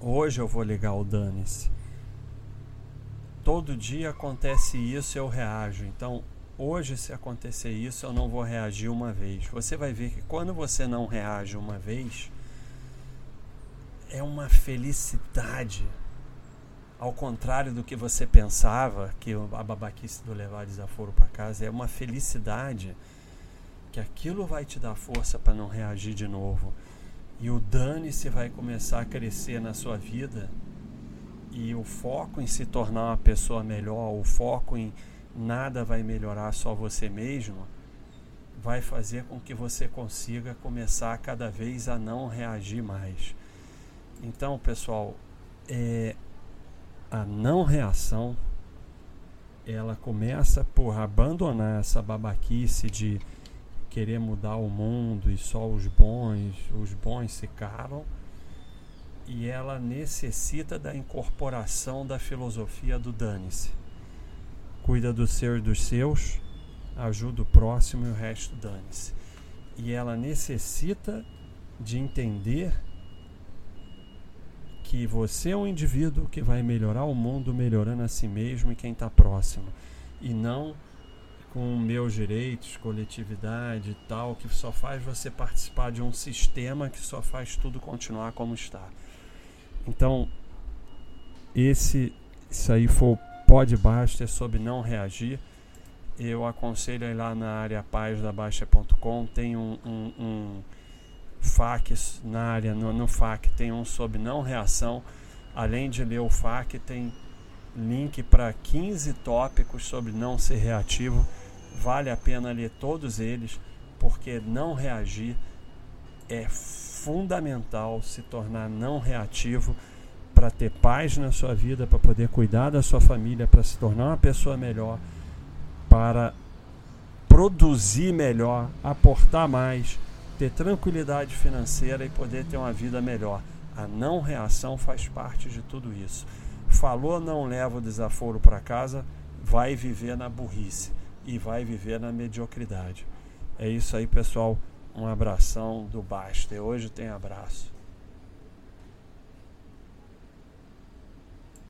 Hoje 0.00 0.40
eu 0.40 0.48
vou 0.48 0.62
ligar 0.62 0.94
o 0.94 1.05
dane-se. 1.05 1.70
Todo 3.44 3.76
dia 3.76 4.11
acontece 4.11 4.79
isso, 4.79 5.18
eu 5.18 5.29
reajo. 5.29 5.85
Então, 5.85 6.22
hoje, 6.57 6.96
se 6.96 7.12
acontecer 7.12 7.70
isso, 7.70 8.07
eu 8.07 8.12
não 8.12 8.29
vou 8.29 8.42
reagir 8.42 8.88
uma 8.88 9.12
vez. 9.12 9.46
Você 9.46 9.76
vai 9.76 9.92
ver 9.92 10.11
que 10.11 10.22
quando 10.22 10.53
você 10.53 10.87
não 10.87 11.07
reage 11.07 11.57
uma 11.57 11.79
vez, 11.79 12.31
é 14.11 14.22
uma 14.22 14.48
felicidade. 14.48 15.87
Ao 16.98 17.12
contrário 17.12 17.72
do 17.72 17.83
que 17.83 17.96
você 17.96 18.26
pensava, 18.26 19.14
que 19.18 19.33
a 19.33 19.62
babaquice 19.62 20.22
do 20.24 20.35
levar 20.35 20.66
desaforo 20.66 21.12
para 21.12 21.26
casa 21.26 21.64
é 21.64 21.70
uma 21.70 21.88
felicidade 21.88 22.94
que 23.92 24.00
aquilo 24.00 24.46
vai 24.46 24.64
te 24.64 24.79
dar 24.79 24.94
força 24.94 25.38
para 25.38 25.55
não 25.55 25.68
reagir 25.68 26.14
de 26.14 26.29
novo. 26.29 26.72
E 27.40 27.50
o 27.50 27.59
dane-se 27.59 28.29
vai 28.29 28.50
começar 28.50 29.00
a 29.00 29.05
crescer 29.05 29.61
na 29.61 29.74
sua 29.74 29.96
vida. 29.96 30.50
E 31.50 31.74
o 31.74 31.83
foco 31.83 32.40
em 32.40 32.46
se 32.46 32.64
tornar 32.64 33.07
uma 33.07 33.16
pessoa 33.16 33.64
melhor, 33.64 34.12
o 34.12 34.22
foco 34.22 34.76
em 34.76 34.92
nada 35.35 35.85
vai 35.85 36.03
melhorar, 36.03 36.53
só 36.53 36.74
você 36.74 37.09
mesmo, 37.09 37.66
vai 38.62 38.81
fazer 38.81 39.24
com 39.24 39.40
que 39.40 39.55
você 39.55 39.88
consiga 39.88 40.55
começar 40.62 41.16
cada 41.18 41.50
vez 41.50 41.88
a 41.88 41.98
não 41.98 42.29
reagir 42.29 42.83
mais. 42.83 43.35
Então, 44.22 44.59
pessoal, 44.59 45.16
é, 45.68 46.14
a 47.11 47.24
não 47.24 47.64
reação 47.64 48.37
ela 49.66 49.96
começa 49.96 50.64
por 50.74 50.98
abandonar 50.98 51.81
essa 51.81 52.03
babaquice 52.03 52.90
de 52.90 53.20
querer 53.90 54.20
mudar 54.20 54.57
o 54.57 54.70
mundo 54.70 55.31
e 55.31 55.37
só 55.37 55.68
os 55.68 55.87
bons, 55.88 56.55
os 56.81 56.94
bons 56.94 57.33
se 57.33 57.46
calam. 57.48 58.05
E 59.26 59.46
ela 59.46 59.79
necessita 59.79 60.79
da 60.79 60.94
incorporação 60.94 62.07
da 62.07 62.18
filosofia 62.18 62.98
do 62.98 63.12
dane-se. 63.12 63.70
Cuida 64.83 65.12
do 65.12 65.26
seu 65.26 65.59
e 65.59 65.61
dos 65.61 65.83
seus, 65.83 66.40
ajuda 66.96 67.42
o 67.42 67.44
próximo 67.44 68.07
e 68.07 68.11
o 68.11 68.14
resto 68.14 68.57
dane-se. 68.57 69.12
E 69.76 69.92
ela 69.92 70.16
necessita 70.16 71.24
de 71.79 71.98
entender 71.98 72.72
que 74.85 75.07
você 75.07 75.50
é 75.50 75.57
um 75.57 75.66
indivíduo 75.66 76.29
que 76.29 76.42
vai 76.42 76.62
melhorar 76.62 77.05
o 77.05 77.14
mundo 77.14 77.55
melhorando 77.55 78.03
a 78.03 78.09
si 78.09 78.26
mesmo 78.26 78.72
e 78.72 78.76
quem 78.76 78.92
está 78.92 79.09
próximo. 79.09 79.66
E 80.20 80.35
não 80.35 80.74
com 81.52 81.76
meus 81.76 82.14
direitos, 82.14 82.76
coletividade 82.76 83.90
e 83.90 83.94
tal, 84.08 84.36
que 84.36 84.48
só 84.48 84.70
faz 84.70 85.02
você 85.02 85.30
participar 85.30 85.90
de 85.90 86.00
um 86.00 86.12
sistema 86.12 86.88
que 86.88 87.00
só 87.00 87.20
faz 87.20 87.56
tudo 87.56 87.80
continuar 87.80 88.32
como 88.32 88.54
está. 88.54 88.88
Então, 89.86 90.28
esse 91.54 92.12
isso 92.50 92.72
aí 92.72 92.88
foi 92.88 93.10
o 93.10 93.18
pode 93.46 93.76
Baster 93.76 94.28
sobre 94.28 94.58
não 94.58 94.80
reagir. 94.80 95.38
Eu 96.18 96.46
aconselho 96.46 97.06
aí 97.06 97.14
lá 97.14 97.34
na 97.34 97.50
área 97.50 97.82
paz 97.82 98.20
da 98.20 98.32
Baixa.com, 98.32 99.26
tem 99.26 99.56
um, 99.56 99.78
um, 99.84 100.12
um 100.18 100.62
FAQ 101.40 101.94
na 102.24 102.42
área, 102.42 102.74
no, 102.74 102.92
no 102.92 103.06
FAQ 103.06 103.50
tem 103.50 103.72
um 103.72 103.84
sobre 103.84 104.18
não 104.18 104.42
reação. 104.42 105.02
Além 105.54 105.90
de 105.90 106.04
ler 106.04 106.20
o 106.20 106.28
FAQ, 106.28 106.78
tem 106.80 107.12
link 107.76 108.22
para 108.22 108.52
15 108.52 109.14
tópicos 109.14 109.84
sobre 109.84 110.12
não 110.12 110.38
ser 110.38 110.56
reativo 110.56 111.26
Vale 111.82 112.10
a 112.10 112.16
pena 112.16 112.52
ler 112.52 112.70
todos 112.78 113.18
eles, 113.18 113.58
porque 113.98 114.38
não 114.38 114.74
reagir 114.74 115.34
é 116.28 116.46
fundamental 116.46 118.02
se 118.02 118.20
tornar 118.20 118.68
não 118.68 118.98
reativo 118.98 119.74
para 120.34 120.50
ter 120.50 120.70
paz 120.70 121.16
na 121.16 121.32
sua 121.32 121.54
vida, 121.54 121.86
para 121.86 121.98
poder 121.98 122.28
cuidar 122.28 122.68
da 122.68 122.82
sua 122.82 123.00
família, 123.00 123.46
para 123.46 123.62
se 123.62 123.78
tornar 123.78 124.08
uma 124.08 124.16
pessoa 124.18 124.58
melhor, 124.58 124.98
para 125.88 126.34
produzir 127.26 128.12
melhor, 128.12 128.68
aportar 128.84 129.48
mais, 129.48 129.98
ter 130.38 130.50
tranquilidade 130.50 131.34
financeira 131.34 132.04
e 132.04 132.10
poder 132.10 132.44
ter 132.44 132.58
uma 132.58 132.74
vida 132.74 133.00
melhor. 133.00 133.40
A 133.74 133.86
não 133.86 134.20
reação 134.20 134.76
faz 134.76 135.08
parte 135.08 135.48
de 135.48 135.62
tudo 135.62 135.94
isso. 135.94 136.26
Falou, 136.68 137.18
não 137.18 137.46
leva 137.46 137.78
o 137.78 137.80
desaforo 137.80 138.38
para 138.38 138.60
casa, 138.60 139.02
vai 139.42 139.74
viver 139.74 140.14
na 140.14 140.28
burrice 140.28 140.99
e 141.24 141.38
vai 141.38 141.64
viver 141.64 142.00
na 142.00 142.12
mediocridade. 142.12 143.06
É 143.59 143.68
isso 143.68 143.96
aí, 143.96 144.06
pessoal. 144.06 144.59
Um 144.94 145.06
abração 145.06 145.87
do 145.87 146.02
Baster. 146.02 146.61
Hoje 146.62 146.90
tem 146.90 147.09
abraço. 147.09 147.72